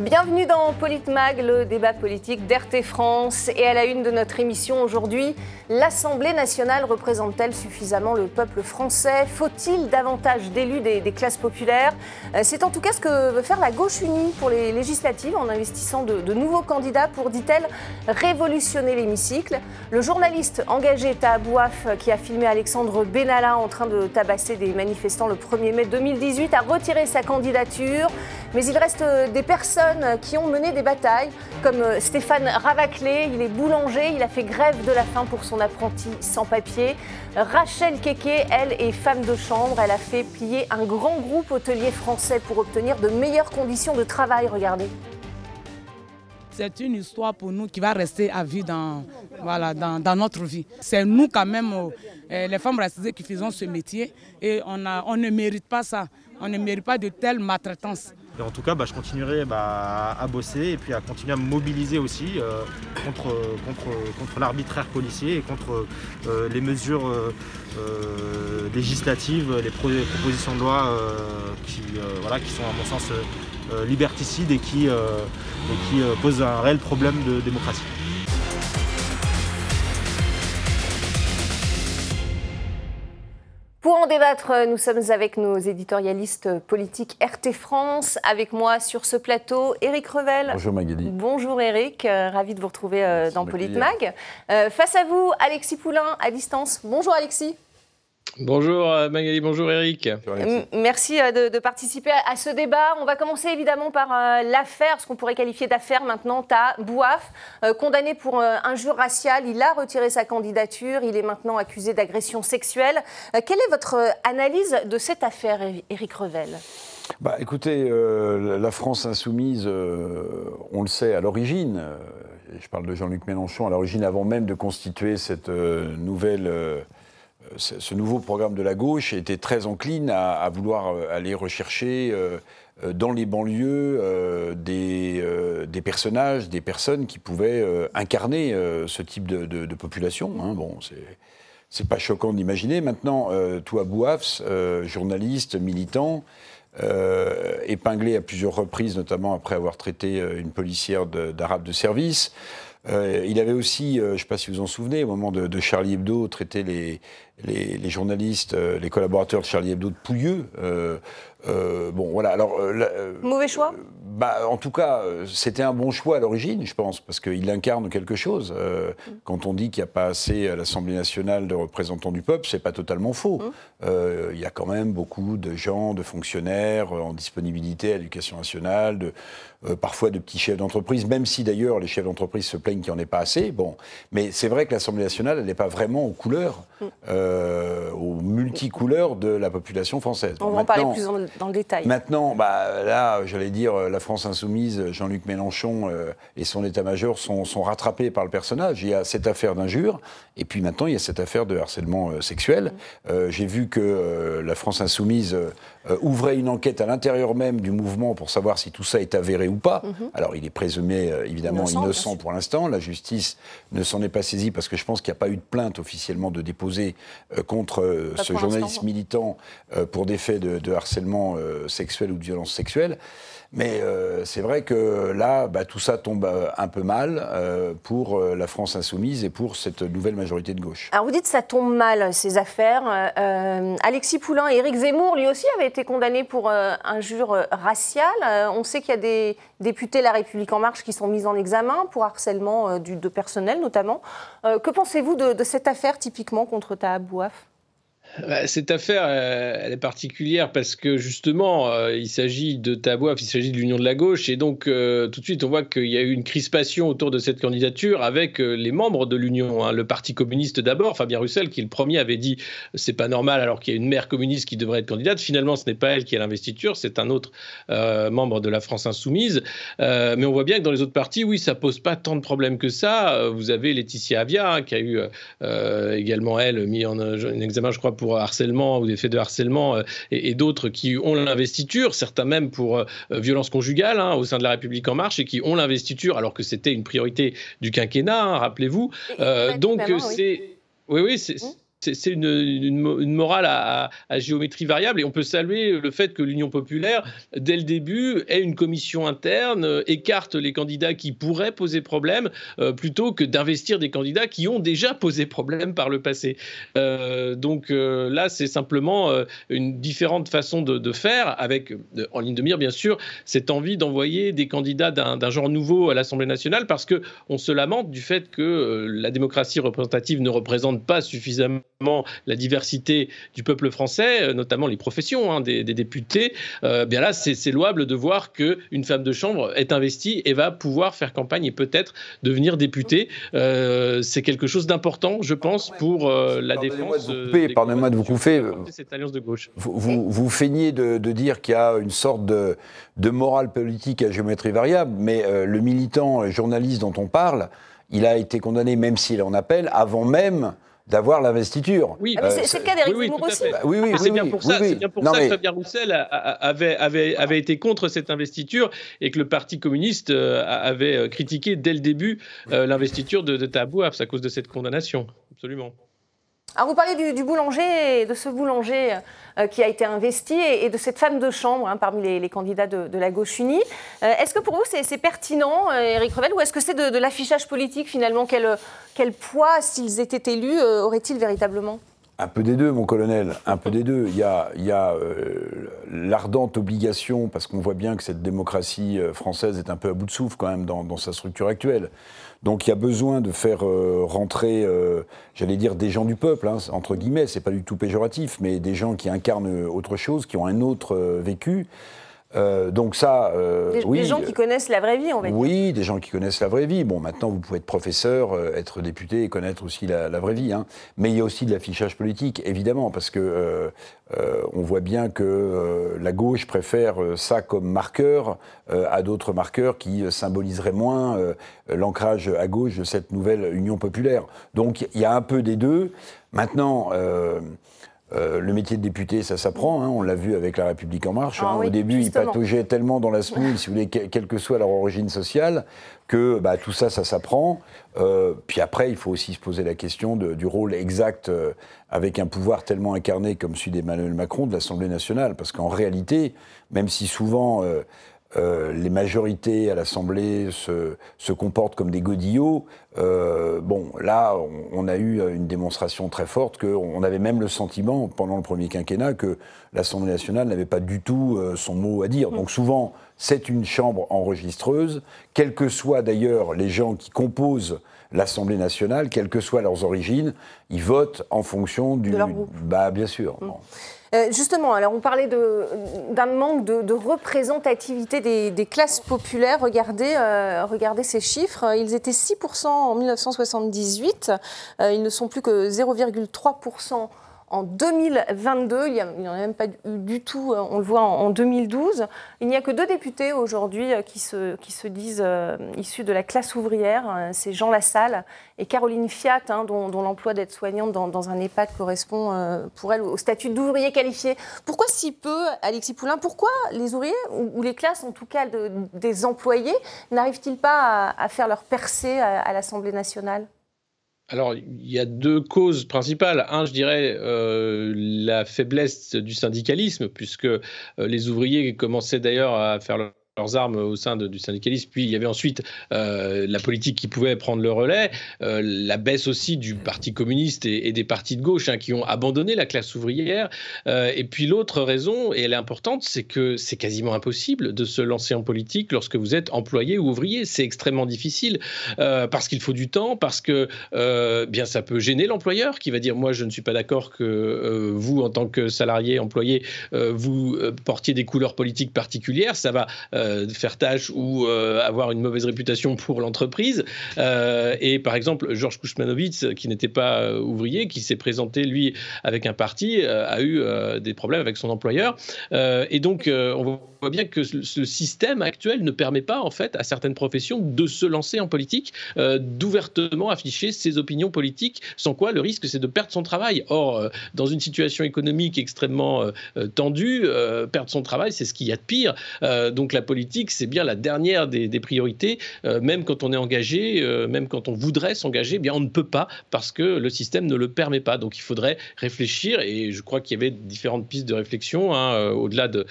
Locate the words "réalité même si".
445.68-447.06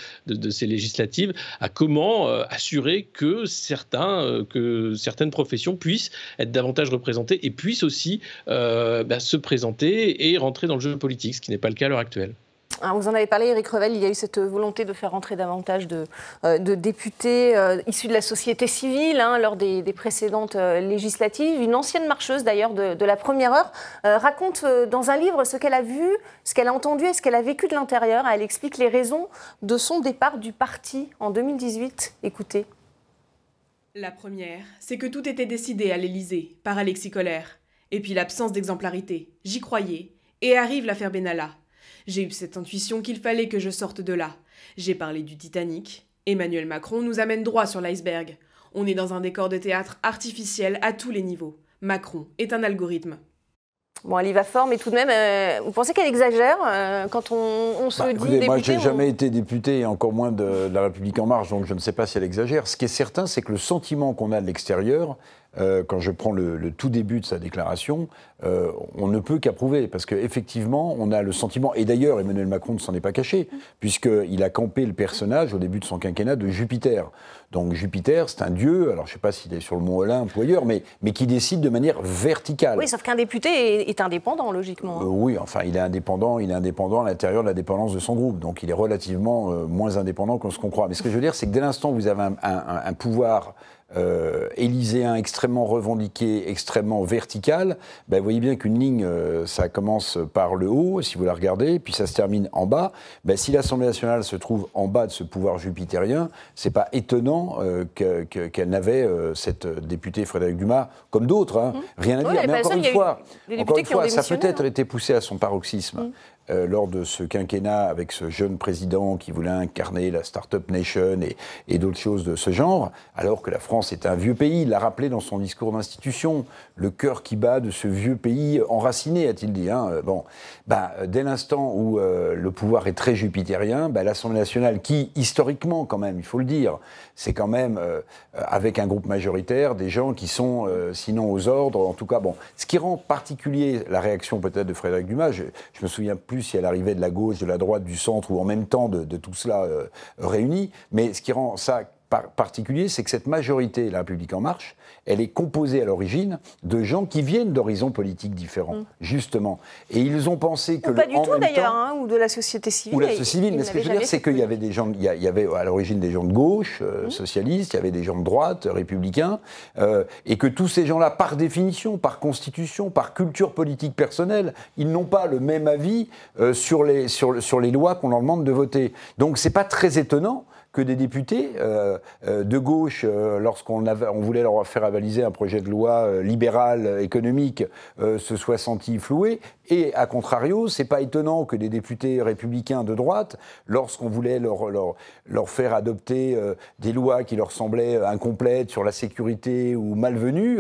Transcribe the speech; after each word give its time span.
ces 0.50 0.68
législatives, 0.68 1.34
à 1.60 1.70
comment 1.70 2.28
assurer 2.28 3.08
que, 3.14 3.46
certains, 3.46 4.46
que 4.50 4.94
certaines 4.96 5.32
professions 5.32 5.76
puissent 5.76 6.12
être 6.40 6.52
davantage 6.52 6.90
représentées 6.90 7.46
et 7.46 7.52
puissent 7.52 7.84
aussi 7.84 8.22
bah, 8.48 9.20
se 9.20 9.38
présenter 9.38 10.32
et 10.32 10.38
rentrer 10.38 10.68
dans 10.68 10.76
le 10.76 10.82
jeu 10.82 10.98
politique, 10.98 11.36
ce 11.36 11.42
qui 11.42 11.52
n'est 11.52 11.58
pas 11.58 11.70
le 11.70 11.76
cas 11.76 11.86
à 11.86 11.90
l'heure 11.90 12.00
actuelle. 12.00 12.34
Ah, 12.80 12.94
vous 12.94 13.08
en 13.08 13.14
avez 13.14 13.28
parlé, 13.28 13.48
Eric 13.48 13.68
Revel, 13.68 13.94
il 13.94 14.02
y 14.02 14.06
a 14.06 14.10
eu 14.10 14.16
cette 14.16 14.40
volonté 14.40 14.86
de 14.86 14.94
faire 14.94 15.12
rentrer 15.12 15.36
davantage 15.36 15.88
de, 15.88 16.06
euh, 16.46 16.58
députés 16.58 17.56
euh, 17.56 17.82
issus 17.88 18.08
de 18.08 18.14
la 18.14 18.22
société 18.22 18.66
civile 18.66 19.20
hein, 19.20 19.38
lors 19.38 19.56
des, 19.56 19.84
précédentes 19.94 20.56
euh, 20.56 20.80
législatives. 20.80 21.62
Une 21.62 21.76
ancienne 21.76 22.08
marcheuse 22.08 22.44
d'ailleurs 22.44 22.74
de, 22.74 23.06
la 23.06 23.16
première 23.16 23.54
heure 23.54 23.72
raconte 24.04 24.64
dans 24.90 25.10
un 25.10 25.18
livre 25.18 25.44
ce 25.44 25.58
qu'elle 25.58 25.74
a 25.74 25.82
vu, 25.82 26.08
ce 26.44 26.54
qu'elle 26.54 26.68
a 26.68 26.74
entendu 26.74 27.06
et 27.06 27.14
ce 27.14 27.22
qu'elle 27.22 27.36
a 27.36 27.42
vécu 27.42 27.68
de 27.68 27.74
l'intérieur. 27.74 28.26
Elle 28.28 28.42
explique 28.42 28.78
les 28.78 28.88
raisons 28.88 29.28
de 29.62 29.78
son 29.78 30.00
départ 30.00 30.38
du 30.38 30.54
parti 30.54 31.10
en 31.20 31.30
2018. 31.32 32.16
Écoutez. 32.24 32.66
La 33.96 34.12
première, 34.12 34.64
c'est 34.80 34.98
que 34.98 35.08
tout 35.08 35.28
était 35.28 35.46
décidé 35.46 35.92
à 35.92 35.98
l'Élysée 35.98 36.56
par 36.64 36.78
Alexis 36.78 37.12
Colère. 37.12 37.60
Et 37.92 38.00
puis 38.00 38.14
l'absence 38.14 38.54
d'exemplarité. 38.54 39.30
J'y 39.44 39.60
croyais. 39.60 40.14
Et 40.42 40.58
arrive 40.58 40.86
l'affaire 40.86 41.12
Benalla. 41.12 41.52
J'ai 42.12 42.24
eu 42.24 42.32
cette 42.32 42.58
intuition 42.58 43.02
qu'il 43.02 43.22
fallait 43.22 43.48
que 43.48 43.58
je 43.58 43.70
sorte 43.70 44.02
de 44.02 44.12
là. 44.12 44.36
J'ai 44.76 44.96
parlé 44.96 45.24
du 45.24 45.38
Titanic. 45.38 46.06
Emmanuel 46.26 46.66
Macron 46.66 47.02
nous 47.02 47.22
amène 47.22 47.42
droit 47.42 47.66
sur 47.66 47.80
l'iceberg. 47.80 48.38
On 48.74 48.86
est 48.86 48.94
dans 48.94 49.14
un 49.14 49.22
décor 49.22 49.48
de 49.48 49.58
théâtre 49.58 49.98
artificiel 50.04 50.78
à 50.82 50.92
tous 50.92 51.10
les 51.10 51.22
niveaux. 51.22 51.58
Macron 51.80 52.28
est 52.38 52.52
un 52.52 52.64
algorithme. 52.64 53.16
Bon, 54.04 54.20
elle 54.20 54.28
y 54.28 54.34
va 54.34 54.44
fort, 54.44 54.68
mais 54.68 54.78
tout 54.78 54.90
de 54.90 54.96
même, 54.96 55.10
euh, 55.10 55.62
vous 55.64 55.72
pensez 55.72 55.94
qu'elle 55.94 56.08
exagère 56.08 56.58
euh, 56.66 57.08
quand 57.08 57.32
on, 57.32 57.90
se 57.90 58.00
bah, 58.00 58.12
dit 58.12 58.16
écoutez, 58.16 58.46
Moi, 58.46 58.58
je 58.58 58.72
n'ai 58.74 58.80
jamais 58.80 59.08
été 59.08 59.30
député, 59.30 59.80
et 59.80 59.86
encore 59.86 60.12
moins 60.12 60.34
de, 60.34 60.68
de, 60.68 60.74
la 60.74 60.82
République 60.84 61.18
En 61.18 61.28
Marche, 61.28 61.50
donc 61.50 61.66
je 61.66 61.74
ne 61.74 61.80
sais 61.80 61.94
pas 61.94 62.06
si 62.08 62.18
elle 62.18 62.26
exagère. 62.26 62.68
Ce 62.68 62.76
qui 62.76 62.86
est 62.86 62.90
certain, 62.90 63.26
c'est 63.26 63.42
que 63.42 63.54
le 63.54 63.58
sentiment 63.58 64.14
qu'on 64.14 64.34
a 64.34 64.42
de 64.42 64.48
l'extérieur, 64.48 65.18
euh, 65.58 65.84
quand 65.86 66.00
je 66.00 66.12
prends 66.12 66.32
le, 66.32 66.72
tout 66.72 66.90
début 66.90 67.20
de 67.20 67.26
sa 67.26 67.38
déclaration, 67.38 68.08
euh, 68.46 68.72
on 68.98 69.10
ne 69.10 69.20
peut 69.20 69.38
qu'approuver, 69.38 69.88
parce 69.88 70.06
qu'effectivement, 70.06 70.96
on 70.98 71.12
a 71.12 71.22
le 71.22 71.34
sentiment, 71.34 71.74
et 71.74 71.84
d'ailleurs 71.84 72.22
Emmanuel 72.22 72.48
Macron 72.48 72.74
ne 72.74 72.80
s'en 72.80 72.94
est 72.94 73.02
pas 73.02 73.12
caché, 73.12 73.50
puisqu'il 73.82 74.44
a 74.44 74.50
campé 74.50 74.86
le 74.86 74.94
personnage 74.94 75.54
au 75.54 75.58
début 75.58 75.80
de 75.80 75.86
son 75.86 76.00
quinquennat 76.00 76.38
de 76.38 76.48
Jupiter. 76.48 77.12
Donc 77.52 77.74
Jupiter, 77.74 78.30
c'est 78.30 78.44
un 78.44 78.50
dieu, 78.50 78.94
alors 78.94 79.08
je 79.08 79.12
ne 79.12 79.14
sais 79.16 79.20
pas 79.20 79.34
s'il 79.34 79.54
est 79.54 79.60
sur 79.60 79.76
le 79.76 79.82
mont 79.82 79.98
Olympe 79.98 80.34
ou 80.38 80.42
ailleurs, 80.42 80.64
mais, 80.64 80.84
mais 81.02 81.12
qui 81.12 81.28
décide 81.28 81.60
de 81.60 81.68
manière 81.68 82.02
verticale. 82.02 82.78
Oui, 82.78 82.88
sauf 82.88 83.02
qu'un 83.02 83.16
député 83.16 83.90
est, 83.90 84.00
indépendant, 84.00 84.54
logiquement. 84.54 85.02
Euh, 85.02 85.06
oui, 85.06 85.38
enfin, 85.38 85.64
il 85.66 85.76
est 85.76 85.82
indépendant, 85.82 86.40
il 86.40 86.50
est 86.50 86.54
indépendant 86.54 87.02
à 87.02 87.10
l'intérieur 87.10 87.44
de 87.44 87.50
la 87.50 87.54
dépendance 87.54 87.94
de 87.94 88.00
son 88.00 88.16
groupe, 88.16 88.40
donc 88.40 88.64
il 88.64 88.70
est 88.70 88.74
relativement 88.74 89.52
moins 89.68 89.98
indépendant 89.98 90.38
que 90.38 90.50
ce 90.50 90.60
qu'on 90.60 90.70
croit. 90.70 90.88
Mais 90.88 90.94
ce 90.94 91.04
que 91.04 91.10
je 91.10 91.16
veux 91.16 91.22
dire, 91.22 91.36
c'est 91.36 91.48
que 91.48 91.52
dès 91.52 91.60
l'instant 91.60 91.92
où 91.92 91.96
vous 91.96 92.08
avez 92.08 92.24
un, 92.24 92.36
un 92.42 92.94
pouvoir 92.94 93.54
euh, 93.98 94.48
élyséen 94.56 95.16
extrêmement 95.16 95.66
revendiqué, 95.66 96.50
extrêmement 96.50 97.04
vertical, 97.04 97.78
ben, 98.08 98.18
vous 98.18 98.24
voyez 98.24 98.40
bien 98.40 98.56
qu'une 98.56 98.80
ligne, 98.80 99.04
euh, 99.04 99.46
ça 99.46 99.70
commence 99.70 100.18
par 100.34 100.56
le 100.56 100.70
haut, 100.70 101.02
si 101.02 101.18
vous 101.18 101.26
la 101.26 101.34
regardez, 101.34 101.80
puis 101.80 101.94
ça 101.94 102.08
se 102.08 102.14
termine 102.14 102.50
en 102.52 102.66
bas. 102.66 102.92
Ben, 103.26 103.38
si 103.38 103.52
l'Assemblée 103.52 103.88
nationale 103.88 104.24
se 104.24 104.36
trouve 104.36 104.68
en 104.74 104.88
bas 104.88 105.08
de 105.08 105.12
ce 105.12 105.24
pouvoir 105.24 105.58
jupitérien, 105.58 106.30
c'est 106.56 106.72
pas 106.72 106.88
étonnant 106.94 107.58
euh, 107.60 107.86
qu'elle 107.96 108.70
n'avait 108.70 109.08
cette 109.36 109.68
députée 109.68 110.26
Frédéric 110.26 110.58
Dumas, 110.58 110.90
comme 111.10 111.28
d'autres, 111.28 111.58
hein. 111.58 111.74
mmh. 111.76 112.02
rien 112.02 112.20
à 112.20 112.32
dire. 112.32 112.42
Mais 112.48 112.60
encore 112.60 112.72
une 112.74 112.86
fois, 112.86 113.20
encore 113.58 113.78
une 113.78 113.86
fois 113.86 114.10
ça 114.10 114.24
peut-être 114.24 114.62
hein. 114.62 114.68
été 114.68 114.86
poussé 114.86 115.14
à 115.14 115.22
son 115.22 115.38
paroxysme. 115.38 116.02
Mmh. 116.02 116.12
Euh, 116.52 116.68
lors 116.68 116.88
de 116.88 117.04
ce 117.04 117.24
quinquennat 117.24 117.86
avec 117.86 118.12
ce 118.12 118.30
jeune 118.30 118.58
président 118.58 119.16
qui 119.16 119.32
voulait 119.32 119.50
incarner 119.50 120.12
la 120.12 120.24
Startup 120.24 120.70
Nation 120.70 121.20
et, 121.68 121.78
d'autres 121.78 121.98
choses 121.98 122.24
de 122.24 122.36
ce 122.36 122.52
genre, 122.52 122.92
alors 123.16 123.42
que 123.42 123.50
la 123.50 123.60
France 123.60 123.94
est 123.94 124.06
un 124.06 124.16
vieux 124.16 124.36
pays. 124.36 124.64
Il 124.64 124.70
l'a 124.70 124.80
rappelé 124.80 125.10
dans 125.10 125.20
son 125.20 125.40
discours 125.40 125.72
d'institution, 125.72 126.46
le 126.76 126.90
cœur 126.90 127.24
qui 127.24 127.36
bat 127.36 127.60
de 127.60 127.72
ce 127.72 127.88
vieux 127.88 128.16
pays 128.16 128.62
enraciné, 128.70 129.28
a-t-il 129.28 129.54
dit. 129.54 129.70
Hein. 129.70 130.02
Bon, 130.04 130.24
bah, 130.68 130.92
dès 131.08 131.24
l'instant 131.24 131.74
où 131.74 132.00
euh, 132.00 132.36
le 132.36 132.52
pouvoir 132.52 132.88
est 132.88 132.94
très 132.94 133.16
jupitérien, 133.16 133.90
bah, 133.90 134.04
l'Assemblée 134.04 134.40
nationale, 134.40 134.82
qui 134.82 135.12
historiquement 135.16 135.86
quand 135.86 135.98
même, 135.98 136.18
il 136.20 136.26
faut 136.26 136.40
le 136.40 136.46
dire, 136.46 136.80
c'est 137.16 137.34
quand 137.34 137.48
même 137.48 137.78
euh, 137.78 138.02
avec 138.34 138.78
un 138.78 138.88
groupe 138.88 139.06
majoritaire 139.06 139.76
des 139.76 139.90
gens 139.90 140.14
qui 140.14 140.28
sont 140.28 140.68
sinon 140.94 141.32
aux 141.32 141.48
ordres, 141.48 141.88
en 141.88 141.94
tout 141.94 142.06
cas 142.06 142.20
bon. 142.20 142.36
Ce 142.58 142.66
qui 142.66 142.78
rend 142.78 142.98
particulier 142.98 143.84
la 143.90 144.02
réaction 144.02 144.40
peut-être 144.40 144.68
de 144.68 144.74
Frédéric 144.74 145.08
Dumas, 145.08 145.32
je 145.32 145.44
me 145.82 145.88
souviens 145.88 146.16
plus 146.16 146.41
si 146.42 146.58
elle 146.58 146.66
arrivait 146.66 146.96
de 146.96 147.02
la 147.02 147.10
gauche, 147.10 147.40
de 147.40 147.46
la 147.46 147.58
droite, 147.58 147.84
du 147.84 147.98
centre 147.98 148.32
ou 148.32 148.40
en 148.40 148.44
même 148.44 148.66
temps 148.66 148.90
de, 148.90 149.18
tout 149.18 149.34
cela 149.34 149.64
euh, 149.64 149.88
réuni. 150.18 150.72
Mais 150.92 151.14
ce 151.14 151.22
qui 151.22 151.32
rend 151.32 151.58
ça 151.58 151.84
particulier, 152.20 152.90
c'est 152.90 153.04
que 153.04 153.10
cette 153.10 153.28
majorité, 153.28 153.90
la 153.90 154.00
République 154.00 154.34
en 154.34 154.42
marche, 154.42 154.76
elle 155.06 155.20
est 155.20 155.30
composée 155.30 155.82
à 155.82 155.86
l'origine 155.86 156.40
de 156.64 156.84
gens 156.84 157.06
qui 157.06 157.22
viennent 157.22 157.54
d'horizons 157.54 157.92
politiques 157.92 158.36
différents, 158.36 158.76
mm. 158.76 158.86
justement. 159.02 159.60
Et 159.90 160.00
ils 160.00 160.30
ont 160.30 160.38
pensé 160.38 160.80
que... 160.80 160.92
Ou 160.92 160.94
pas 160.94 161.08
du 161.08 161.16
tout 161.16 161.38
d'ailleurs, 161.40 161.74
hein, 161.74 161.96
ou 162.00 162.08
de 162.08 162.16
la 162.16 162.30
société 162.30 162.70
civile. 162.70 162.98
Ou 162.98 163.00
la 163.00 163.08
société 163.08 163.26
civile, 163.26 163.58
mais 163.58 163.64
ce 163.64 163.72
que 163.72 163.82
je 163.82 163.90
veux 163.90 163.98
dire, 163.98 164.08
c'est 164.08 164.22
qu'il 164.22 164.38
y 164.38 164.44
avait 164.44 164.58
des 164.58 164.72
gens, 164.72 164.92
il 164.94 165.02
y 165.02 165.28
avait 165.28 165.48
à 165.56 165.64
l'origine 165.64 166.00
des 166.00 166.12
gens 166.12 166.24
de 166.24 166.34
gauche, 166.34 166.80
euh, 166.82 167.08
mm. 167.08 167.12
socialistes, 167.12 167.74
il 167.74 167.78
y 167.78 167.80
avait 167.80 167.92
des 167.92 168.04
gens 168.04 168.18
de 168.18 168.24
droite, 168.24 168.68
républicains, 168.70 169.40
euh, 169.80 170.04
et 170.26 170.38
que 170.38 170.48
tous 170.48 170.68
ces 170.68 170.86
gens-là, 170.86 171.10
par 171.10 171.36
définition, 171.36 171.98
par 171.98 172.20
constitution, 172.20 172.90
par 172.90 173.14
culture 173.14 173.54
politique 173.54 173.96
personnelle, 173.96 174.54
ils 174.78 174.92
n'ont 174.92 175.06
pas 175.06 175.26
le 175.26 175.40
même 175.40 175.68
avis 175.68 176.10
euh, 176.40 176.54
sur, 176.54 176.84
les, 176.84 177.08
sur, 177.08 177.42
sur 177.42 177.60
les 177.60 177.72
lois 177.72 177.96
qu'on 177.96 178.10
leur 178.10 178.22
demande 178.22 178.44
de 178.44 178.52
voter. 178.52 178.94
Donc 179.18 179.38
c'est 179.38 179.50
pas 179.50 179.64
très 179.64 179.98
étonnant 179.98 180.46
que 180.74 180.82
des 180.82 180.96
députés 180.96 181.52
euh, 181.60 181.98
euh, 182.26 182.44
de 182.44 182.58
gauche, 182.58 183.06
euh, 183.08 183.40
lorsqu'on 183.40 183.86
on 183.86 184.20
voulait 184.22 184.44
leur 184.44 184.66
faire 184.66 184.86
avaliser 184.86 185.24
un 185.24 185.32
projet 185.32 185.60
de 185.60 185.70
loi 185.70 186.22
libéral 186.22 187.02
économique, 187.02 187.64
se 188.00 188.36
soient 188.36 188.58
sentis 188.58 189.00
floués. 189.00 189.40
Et 189.70 189.94
à 189.94 190.06
contrario, 190.06 190.68
c'est 190.68 190.86
pas 190.86 191.02
étonnant 191.02 191.46
que 191.46 191.56
des 191.56 191.70
députés 191.70 192.22
républicains 192.22 192.84
de 192.84 192.94
droite, 192.94 193.38
lorsqu'on 193.68 194.10
voulait 194.10 194.40
leur, 194.40 194.70
leur, 194.70 194.96
leur, 195.26 195.50
faire 195.50 195.74
adopter 195.74 196.38
des 196.80 196.92
lois 196.92 197.24
qui 197.24 197.36
leur 197.36 197.52
semblaient 197.52 198.04
incomplètes 198.04 198.70
sur 198.70 198.84
la 198.84 198.92
sécurité 198.92 199.76
ou 199.76 199.96
malvenues, 199.96 200.60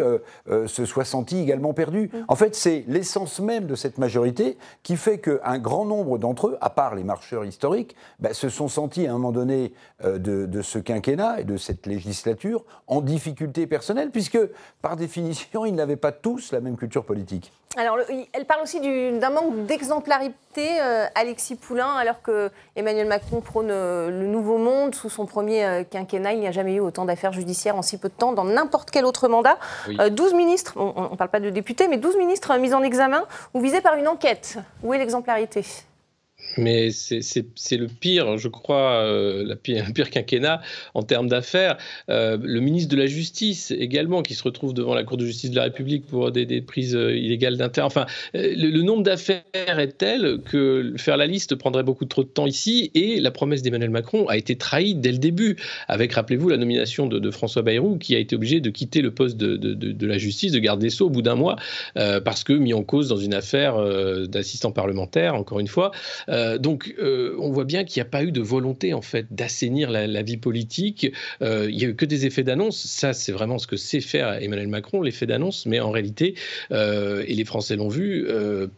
se 0.65 0.85
soient 0.85 1.05
sentis 1.05 1.39
également 1.39 1.73
perdus. 1.73 2.09
Mmh. 2.13 2.17
En 2.27 2.35
fait, 2.35 2.55
c'est 2.55 2.85
l'essence 2.87 3.39
même 3.39 3.65
de 3.65 3.75
cette 3.75 3.97
majorité 3.97 4.57
qui 4.83 4.95
fait 4.95 5.19
qu'un 5.19 5.59
grand 5.59 5.85
nombre 5.85 6.17
d'entre 6.17 6.47
eux, 6.47 6.57
à 6.61 6.69
part 6.69 6.95
les 6.95 7.03
marcheurs 7.03 7.43
historiques, 7.43 7.95
bah, 8.19 8.33
se 8.33 8.49
sont 8.49 8.67
sentis 8.67 9.07
à 9.07 9.11
un 9.11 9.13
moment 9.13 9.31
donné 9.31 9.73
euh, 10.05 10.17
de, 10.17 10.61
ce 10.61 10.79
quinquennat 10.79 11.41
et 11.41 11.43
de 11.43 11.57
cette 11.57 11.87
législature 11.87 12.63
en 12.87 13.01
difficulté 13.01 13.67
personnelle, 13.67 14.11
puisque 14.11 14.39
par 14.81 14.95
définition, 14.95 15.65
ils 15.65 15.73
n'avaient 15.73 15.95
pas 15.95 16.11
tous 16.11 16.51
la 16.51 16.61
même 16.61 16.77
culture 16.77 17.03
politique. 17.03 17.51
Alors, 17.77 17.97
elle 18.33 18.45
parle 18.45 18.61
aussi 18.63 18.79
d'un 18.81 19.29
manque 19.29 19.65
d'exemplarité, 19.65 20.81
euh, 20.81 21.05
Alexis 21.15 21.55
Poulain, 21.55 21.95
alors 21.95 22.21
que 22.21 22.51
Emmanuel 22.75 23.07
Macron 23.07 23.39
prône 23.39 23.71
euh, 23.71 24.09
le 24.09 24.27
nouveau 24.27 24.57
monde. 24.57 24.93
Sous 24.93 25.09
son 25.09 25.25
premier 25.25 25.85
quinquennat, 25.89 26.33
il 26.33 26.41
n'y 26.41 26.47
a 26.47 26.51
jamais 26.51 26.75
eu 26.75 26.79
autant 26.79 27.05
d'affaires 27.05 27.33
judiciaires 27.33 27.77
en 27.77 27.81
si 27.81 27.97
peu 27.97 28.09
de 28.09 28.13
temps 28.13 28.33
dans 28.33 28.43
n'importe 28.43 28.91
quel 28.91 29.05
autre 29.05 29.27
mandat. 29.27 29.57
12 29.87 30.33
ministres, 30.33 30.73
on 30.75 31.11
ne 31.11 31.15
parle 31.15 31.29
pas 31.29 31.39
de 31.39 31.49
députés, 31.49 31.87
mais 31.87 31.97
12 31.97 32.17
ministres 32.17 32.55
mis 32.57 32.73
en 32.73 32.83
examen 32.83 33.23
ou 33.53 33.61
visés 33.61 33.81
par 33.81 33.95
une 33.95 34.07
enquête. 34.07 34.57
Où 34.83 34.93
est 34.93 34.97
l'exemplarité? 34.97 35.63
Mais 36.57 36.89
c'est 36.91 37.77
le 37.77 37.87
pire, 37.87 38.37
je 38.37 38.47
crois, 38.47 39.03
euh, 39.03 39.43
le 39.43 39.55
pire 39.93 40.09
quinquennat 40.09 40.61
en 40.93 41.03
termes 41.03 41.27
d'affaires. 41.27 41.77
Euh, 42.09 42.37
le 42.41 42.59
ministre 42.59 42.93
de 42.93 42.99
la 42.99 43.07
Justice 43.07 43.71
également, 43.71 44.21
qui 44.21 44.33
se 44.33 44.43
retrouve 44.43 44.73
devant 44.73 44.93
la 44.93 45.03
Cour 45.03 45.17
de 45.17 45.25
justice 45.25 45.51
de 45.51 45.55
la 45.55 45.63
République 45.63 46.05
pour 46.05 46.31
des, 46.31 46.61
prises 46.61 46.95
euh, 46.95 47.15
illégales 47.15 47.57
d'intérêt. 47.57 47.85
Enfin, 47.85 48.05
le, 48.33 48.81
nombre 48.81 49.03
d'affaires 49.03 49.43
est 49.53 49.97
tel 49.97 50.39
que 50.43 50.93
faire 50.97 51.17
la 51.17 51.27
liste 51.27 51.55
prendrait 51.55 51.83
beaucoup 51.83 52.05
trop 52.05 52.23
de 52.23 52.29
temps 52.29 52.47
ici. 52.47 52.91
Et 52.95 53.19
la 53.19 53.31
promesse 53.31 53.61
d'Emmanuel 53.61 53.89
Macron 53.89 54.27
a 54.27 54.37
été 54.37 54.55
trahie 54.55 54.95
dès 54.95 55.11
le 55.11 55.17
début, 55.17 55.57
avec, 55.87 56.13
rappelez-vous, 56.13 56.49
la 56.49 56.57
nomination 56.57 57.07
de, 57.07 57.31
François 57.31 57.61
Bayrou, 57.61 57.97
qui 57.97 58.15
a 58.15 58.19
été 58.19 58.35
obligé 58.35 58.59
de 58.59 58.69
quitter 58.69 59.01
le 59.01 59.11
poste 59.11 59.37
de, 59.37 60.05
la 60.05 60.17
justice, 60.17 60.51
de 60.51 60.59
garde 60.59 60.79
des 60.79 60.89
Sceaux, 60.89 61.05
au 61.07 61.09
bout 61.09 61.21
d'un 61.21 61.35
mois, 61.35 61.55
parce 61.95 62.43
que 62.43 62.53
mis 62.53 62.73
en 62.73 62.83
cause 62.83 63.07
dans 63.07 63.17
une 63.17 63.33
affaire 63.33 63.77
d'assistant 64.27 64.71
parlementaire, 64.71 65.35
encore 65.35 65.59
une 65.59 65.67
fois. 65.67 65.91
Donc, 66.59 66.93
on 66.99 67.51
voit 67.51 67.65
bien 67.65 67.83
qu'il 67.83 68.01
n'y 68.01 68.07
a 68.07 68.09
pas 68.09 68.23
eu 68.23 68.31
de 68.31 68.41
volonté, 68.41 68.93
en 68.93 69.01
fait, 69.01 69.27
d'assainir 69.31 69.89
la, 69.89 70.21
vie 70.21 70.37
politique. 70.37 71.11
il 71.41 71.75
n'y 71.75 71.85
a 71.85 71.87
eu 71.87 71.95
que 71.95 72.05
des 72.05 72.25
effets 72.25 72.43
d'annonce. 72.43 72.77
Ça, 72.77 73.13
c'est 73.13 73.31
vraiment 73.31 73.57
ce 73.57 73.67
que 73.67 73.75
sait 73.75 74.01
faire 74.01 74.33
Emmanuel 74.41 74.67
Macron, 74.67 75.01
l'effet 75.01 75.25
d'annonce. 75.25 75.65
Mais 75.65 75.79
en 75.79 75.91
réalité, 75.91 76.35
et 76.71 77.33
les 77.33 77.45
Français 77.45 77.75
l'ont 77.75 77.89
vu, 77.89 78.27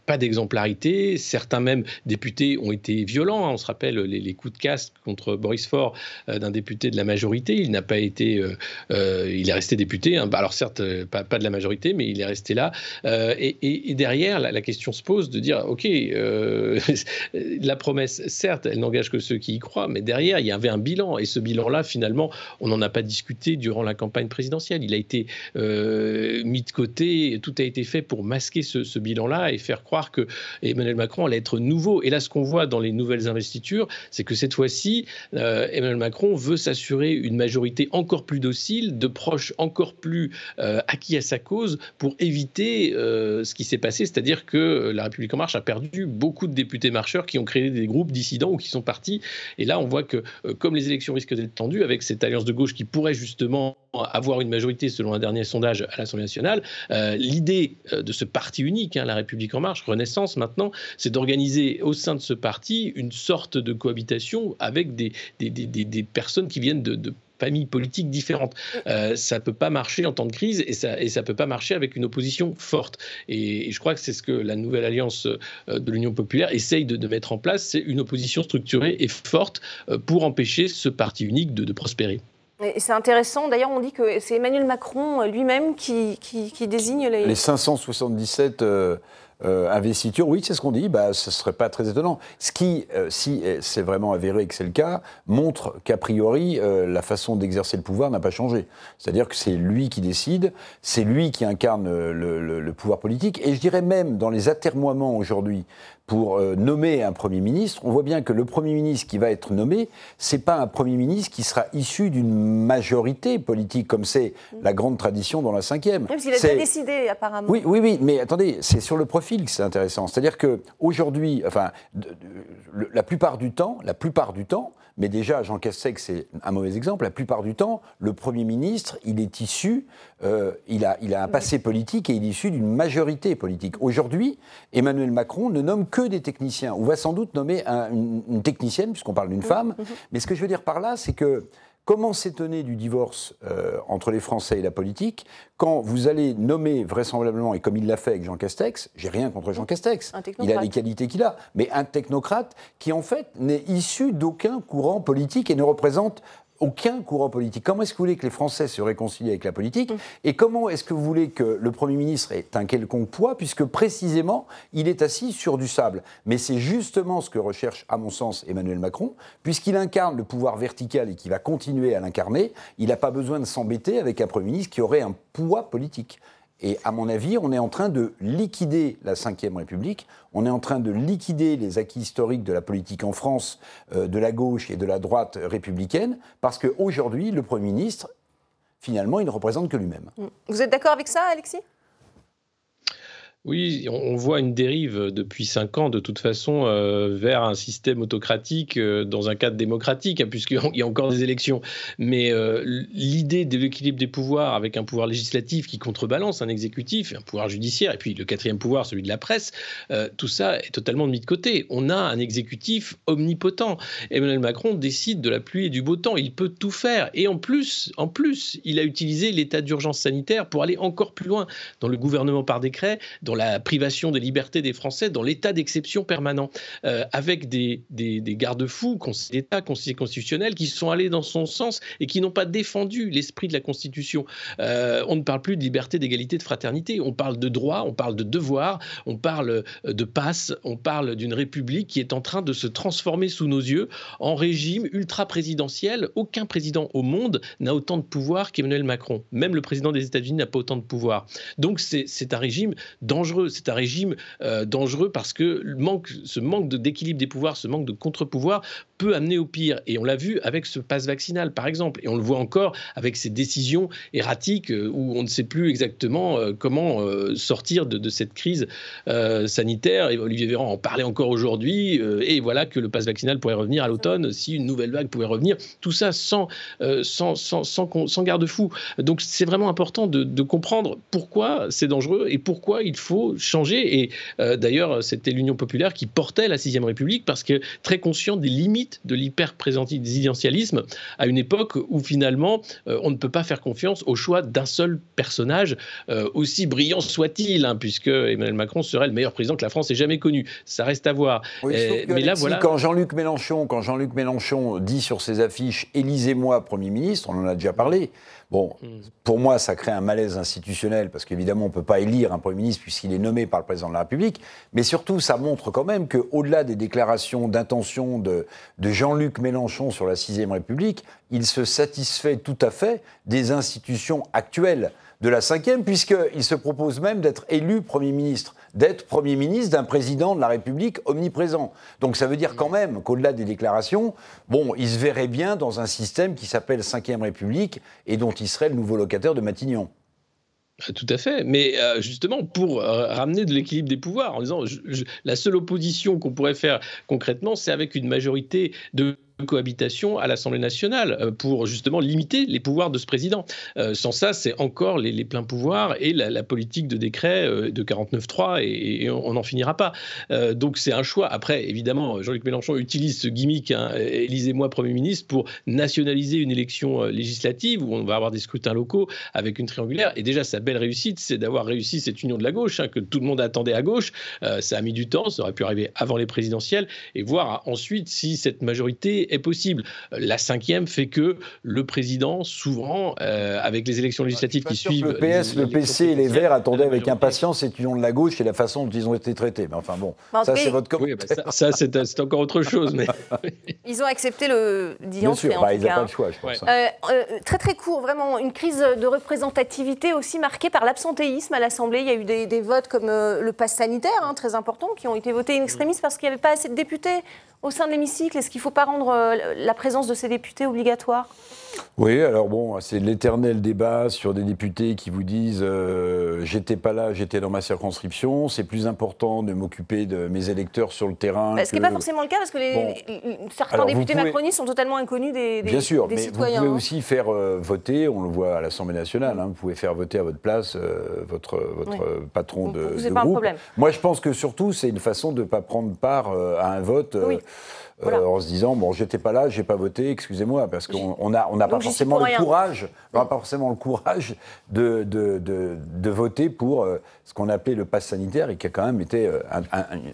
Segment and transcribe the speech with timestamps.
[0.05, 1.17] pas d'exemplarité.
[1.17, 3.47] Certains même députés ont été violents.
[3.47, 3.51] Hein.
[3.53, 5.93] On se rappelle les, coups de casque contre Boris Faure
[6.27, 7.55] d'un député de la majorité.
[7.55, 8.43] Il n'a pas été,
[8.89, 10.17] il est resté député.
[10.17, 10.27] Hein.
[10.27, 12.71] Bah, alors certes, pas, pas, de la majorité, mais il est resté là.
[13.05, 15.83] Et, derrière, la, question se pose de dire, ok,
[17.61, 20.69] la promesse, certes, elle n'engage que ceux qui y croient, mais derrière, il y avait
[20.69, 21.17] un bilan.
[21.17, 24.83] Et ce bilan-là, finalement, on n'en a pas discuté durant la campagne présidentielle.
[24.83, 27.39] Il a été mis de côté.
[27.41, 30.27] Tout a été fait pour masquer ce, bilan-là et faire croire que
[30.61, 32.01] Emmanuel Macron allait être nouveau.
[32.03, 35.97] Et là, ce qu'on voit dans les nouvelles investitures, c'est que cette fois-ci, euh, Emmanuel
[35.97, 41.21] Macron veut s'assurer une majorité encore plus docile, de proches encore plus euh, acquis à
[41.21, 45.55] sa cause pour éviter euh, ce qui s'est passé, c'est-à-dire que la République en marche
[45.55, 48.81] a perdu beaucoup de députés marcheurs qui ont créé des groupes dissidents ou qui sont
[48.81, 49.21] partis.
[49.57, 50.23] Et là, on voit que
[50.59, 54.41] comme les élections risquent d'être tendues, avec cette alliance de gauche qui pourrait justement avoir
[54.41, 59.05] une majorité selon un dernier sondage à l'Assemblée nationale, l'idée de ce parti unique, hein,
[59.05, 63.57] la République en marche, Renaissance maintenant, c'est d'organiser au sein de ce parti une sorte
[63.57, 68.55] de cohabitation avec des, des, des, des personnes qui viennent de familles politiques différentes.
[68.87, 71.23] Euh, ça ne peut pas marcher en temps de crise et ça ne et ça
[71.23, 72.97] peut pas marcher avec une opposition forte.
[73.27, 76.85] Et, je crois que c'est ce que la nouvelle alliance euh, de l'Union populaire essaye
[76.85, 80.89] de, de, mettre en place, c'est une opposition structurée et forte euh, pour empêcher ce
[80.89, 82.21] parti unique de, de prospérer.
[82.77, 86.17] C'est intéressant, d'ailleurs on dit que c'est Emmanuel Macron lui-même qui,
[86.67, 87.25] désigne les...
[87.25, 88.63] Les 577
[89.45, 92.19] euh, investiture, oui, c'est ce qu'on dit, bah, ce ne serait pas très étonnant.
[92.39, 96.87] Ce qui, euh, si c'est vraiment avéré que c'est le cas, montre qu'a priori, euh,
[96.87, 98.67] la façon d'exercer le pouvoir n'a pas changé.
[98.97, 103.59] C'est-à-dire que c'est lui qui décide, c'est lui qui incarne le, pouvoir politique, et je
[103.59, 105.65] dirais même dans les atermoiements aujourd'hui
[106.05, 109.53] pour nommer un Premier ministre, on voit bien que le Premier ministre qui va être
[109.53, 114.73] nommé, c'est pas un Premier ministre qui sera issu d'une majorité politique, comme c'est la
[114.73, 116.05] grande tradition dans la cinquième.
[116.05, 117.47] Parce qu'il a déjà décidé, apparemment.
[117.49, 120.07] Oui, oui, oui, mais attendez, c'est sur le profil c'est intéressant.
[120.07, 121.71] C'est-à-dire qu'aujourd'hui, enfin,
[122.93, 126.75] la plupart du temps, la plupart du temps, mais déjà Jean Castex c'est un mauvais
[126.75, 129.87] exemple, la plupart du temps, le Premier ministre, il est issu,
[130.23, 133.75] euh, il, a, il a un passé politique et il est issu d'une majorité politique.
[133.81, 134.37] Aujourd'hui,
[134.71, 138.93] Emmanuel Macron ne nomme que des techniciens, ou va sans doute nommer une, une, technicienne,
[138.93, 139.75] puisqu'on parle d'une femme,
[140.11, 141.47] mais ce que je veux dire par là, c'est que
[141.85, 145.25] Comment s'étonner du divorce euh, entre les Français et la politique
[145.57, 149.29] quand vous allez nommer vraisemblablement, et comme il l'a fait avec Jean Castex, j'ai rien
[149.29, 153.27] contre Jean Castex, il a les qualités qu'il a, mais un technocrate qui en fait
[153.37, 156.21] n'est issu d'aucun courant politique et ne représente
[156.59, 157.63] aucun courant politique.
[157.63, 159.97] Comment est-ce que vous voulez que les Français se réconcilient avec la politique mm.
[160.23, 163.63] Et comment est-ce que vous voulez que le Premier ministre ait un quelconque poids, puisque
[163.63, 168.09] précisément, il est assis sur du sable Mais c'est justement ce que recherche, à mon
[168.09, 172.89] sens, Emmanuel Macron, puisqu'il incarne le pouvoir vertical et qui va continuer à l'incarner, il
[172.89, 176.19] n'a pas besoin de s'embêter avec un Premier ministre qui aurait un poids politique.
[176.63, 180.49] Et à mon avis, on est en train de liquider la Ve République, on est
[180.49, 183.59] en train de liquider les acquis historiques de la politique en France,
[183.93, 188.09] euh, de la gauche et de la droite républicaine, parce qu'aujourd'hui, le Premier ministre,
[188.79, 190.09] finalement, il ne représente que lui-même.
[190.47, 191.59] Vous êtes d'accord avec ça, Alexis?
[193.45, 198.01] Oui, on voit une dérive depuis cinq ans, de toute façon, euh, vers un système
[198.01, 201.61] autocratique euh, dans un cadre démocratique, hein, puisqu'il y a encore des élections.
[201.97, 207.13] Mais euh, l'idée de l'équilibre des pouvoirs avec un pouvoir législatif qui contrebalance un exécutif,
[207.17, 209.51] un pouvoir judiciaire, et puis le quatrième pouvoir, celui de la presse,
[210.15, 211.65] tout ça est totalement mis de côté.
[211.69, 213.77] On a un exécutif omnipotent.
[214.09, 216.15] Emmanuel Macron décide de la pluie et du beau temps.
[216.15, 217.09] Il peut tout faire.
[217.13, 221.27] Et en plus, en plus, il a utilisé l'état d'urgence sanitaire pour aller encore plus
[221.27, 221.47] loin
[221.81, 226.03] dans le gouvernement par décret, dans la privation des libertés des Français, dans l'état d'exception
[226.03, 226.49] permanent,
[226.85, 231.79] euh, avec des, des, garde-fous, conseil d'État, conseillers constitutionnels, qui sont allés dans son sens
[231.99, 234.25] et qui n'ont pas défendu l'esprit de la Constitution.
[234.59, 236.99] Euh, on ne parle plus de liberté, d'égalité, de fraternité.
[237.01, 241.15] On parle de droit, on parle de devoir, on parle euh, de passe, on parle
[241.15, 246.09] d'une république qui est en train de se transformer sous nos yeux en régime ultra-présidentiel.
[246.15, 249.23] Aucun président au monde n'a autant de pouvoir qu'Emmanuel Macron.
[249.31, 251.25] Même le président des États-Unis n'a pas autant de pouvoir.
[251.57, 255.63] Donc c'est un régime dans c'est un régime euh, dangereux parce que
[256.25, 258.61] ce manque d'équilibre des pouvoirs, ce manque de contre-pouvoir
[258.97, 259.79] peut amener au pire.
[259.87, 261.99] Et on l'a vu avec ce passe vaccinal, par exemple.
[262.03, 265.69] Et on le voit encore avec ces décisions erratiques euh, où on ne sait plus
[265.69, 266.73] exactement euh, comment
[267.35, 268.67] sortir de, cette crise
[269.45, 270.09] sanitaire.
[270.09, 271.95] Et Olivier Véran en parlait encore aujourd'hui.
[271.95, 275.25] et voilà que le passe vaccinal pourrait revenir à l'automne si une nouvelle vague pouvait
[275.25, 275.57] revenir.
[275.81, 276.47] Tout ça sans,
[277.01, 278.69] sans, sans, sans, garde-fou.
[278.99, 284.01] Donc c'est vraiment important de comprendre pourquoi c'est dangereux et pourquoi il faut faut changer.
[284.01, 288.37] Et euh, d'ailleurs, c'était l'Union populaire qui portait la Sixième République parce que très conscient
[288.37, 290.83] des limites de l'hyper-présidentialisme
[291.19, 294.65] à une époque où finalement euh, on ne peut pas faire confiance au choix d'un
[294.65, 295.77] seul personnage,
[296.09, 299.91] euh, aussi brillant soit-il, hein, puisque Emmanuel Macron serait le meilleur président que la France
[299.91, 300.45] ait jamais connu.
[300.65, 301.41] Ça reste à voir.
[301.63, 302.57] mais là, voilà.
[302.57, 307.45] Quand Jean-Luc Mélenchon, quand Jean-Luc Mélenchon dit sur ses affiches "Élisez-moi Premier ministre", on en
[307.45, 308.11] a déjà parlé.
[308.53, 308.99] Bon, hmm.
[309.23, 312.37] pour moi, ça crée un malaise institutionnel parce qu'évidemment, on ne peut pas élire un
[312.37, 314.39] Premier ministre puisqu'il est nommé par le président de la République.
[314.73, 318.45] Mais surtout, ça montre quand même qu'au-delà des déclarations d'intention de,
[318.77, 324.21] de Jean-Luc Mélenchon sur la Sixième République, il se satisfait tout à fait des institutions
[324.33, 329.71] actuelles de la cinquième, puisqu'il se propose même d'être élu Premier ministre, d'être Premier ministre
[329.71, 331.73] d'un président de la République omniprésent.
[331.99, 334.13] Donc ça veut dire quand même qu'au-delà des déclarations,
[334.49, 338.47] bon, il se verrait bien dans un système qui s'appelle Cinquième République et dont il
[338.47, 339.89] serait le nouveau locataire de Matignon.
[340.95, 344.63] Tout à fait, mais euh, justement pour euh, ramener de l'équilibre des pouvoirs, en disant
[345.23, 350.59] la seule opposition qu'on pourrait faire concrètement, c'est avec une majorité de cohabitation à l'Assemblée
[350.59, 353.45] nationale euh, pour justement limiter les pouvoirs de ce président.
[353.77, 357.83] Euh, sans ça, c'est encore les, pleins pouvoirs et la, politique de décret euh, de
[357.83, 359.93] 49.3 et, et, on n'en finira pas.
[360.53, 361.27] donc c'est un choix.
[361.27, 367.03] Après, évidemment, Jean-Luc Mélenchon utilise ce gimmick, hein, élisez-moi Premier ministre, pour nationaliser une élection
[367.03, 370.11] législative où on va avoir des scrutins locaux avec une triangulaire.
[370.15, 372.99] Et déjà, sa belle réussite, c'est d'avoir réussi cette union de la gauche, hein, que
[372.99, 374.11] tout le monde attendait à gauche.
[374.59, 378.09] ça a mis du temps, ça aurait pu arriver avant les présidentielles, et voir ensuite
[378.09, 379.83] si cette majorité est possible.
[380.11, 385.05] La cinquième fait que le président, souvent, euh, avec les élections législatives qui suivent.
[385.07, 388.39] Le PS, le PC et les Verts attendaient avec impatience cette union de la gauche
[388.41, 389.67] et la façon dont ils ont été traités.
[389.69, 392.93] Mais enfin bon, ça c'est votre oui, bah, ça, c'est encore autre chose.
[392.93, 393.07] Mais...
[393.85, 396.63] ils ont accepté le Bien sûr, bah, ils n'ont pas le choix, je pense.
[396.63, 401.59] Euh, euh, très très court, vraiment, une crise de représentativité aussi marquée par l'absentéisme à
[401.59, 401.99] l'Assemblée.
[401.99, 405.15] Il y a eu des, votes comme le pass sanitaire, hein, très important, qui ont
[405.15, 407.21] été votés in extremis parce qu'il n'y avait pas assez de députés
[407.63, 410.29] au sein de l'hémicycle Est-ce qu'il ne faut pas rendre euh, la présence de ces
[410.29, 411.27] députés obligatoire?
[411.97, 416.91] Oui, alors bon, c'est l'éternel débat sur des députés qui vous disent euh, j'étais pas
[416.91, 421.15] là, j'étais dans ma circonscription, c'est plus important de m'occuper de mes électeurs sur le
[421.15, 421.55] terrain.
[421.63, 422.57] Ce qui n'est pas forcément le cas parce que
[423.51, 426.63] certains députés macronistes sont totalement inconnus des, des, Bien sûr, mais Vous pouvez hein.
[426.65, 430.17] aussi faire euh, voter, on le voit à l'Assemblée nationale, hein, vous pouvez faire voter
[430.17, 433.31] à votre place euh, votre, votre patron de, vous, de pas groupe.
[433.31, 433.55] Un problème.
[433.77, 436.81] Moi, je pense que surtout, c'est une façon de ne pas prendre part à un
[436.81, 437.15] vote.
[438.01, 441.47] Euh, en se disant bon j'étais pas là, j'ai pas voté, excusez-moi, parce qu'on n'a
[441.51, 444.35] on pas forcément le courage, on pas forcément le courage
[444.69, 448.69] de, de, de, voter pour euh, ce qu'on appelait le pass sanitaire et qui a
[448.69, 449.39] quand même été euh,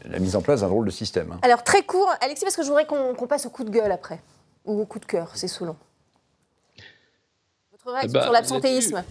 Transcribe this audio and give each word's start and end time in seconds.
la 0.05 0.19
mise 0.19 0.35
en 0.35 0.41
place 0.41 0.61
d'un 0.61 0.67
drôle 0.67 0.85
de 0.85 0.91
système. 0.91 1.31
Hein. 1.31 1.39
Alors 1.41 1.63
très 1.63 1.83
court, 1.83 2.11
Alexis, 2.21 2.43
parce 2.43 2.55
que 2.55 2.63
je 2.63 2.67
voudrais 2.67 2.85
qu'on 2.85 3.27
passe 3.27 3.45
au 3.45 3.49
coup 3.49 3.63
de 3.63 3.69
gueule 3.71 3.91
après 3.91 4.19
ou 4.65 4.81
au 4.81 4.85
coup 4.85 4.99
de 4.99 5.05
cœur, 5.05 5.31
c'est 5.33 5.47
Soulon. 5.47 5.75
Votre 7.71 7.91
réaction 7.91 8.11
bah, 8.11 8.23
sur 8.23 8.33
l'absentéisme? 8.33 9.03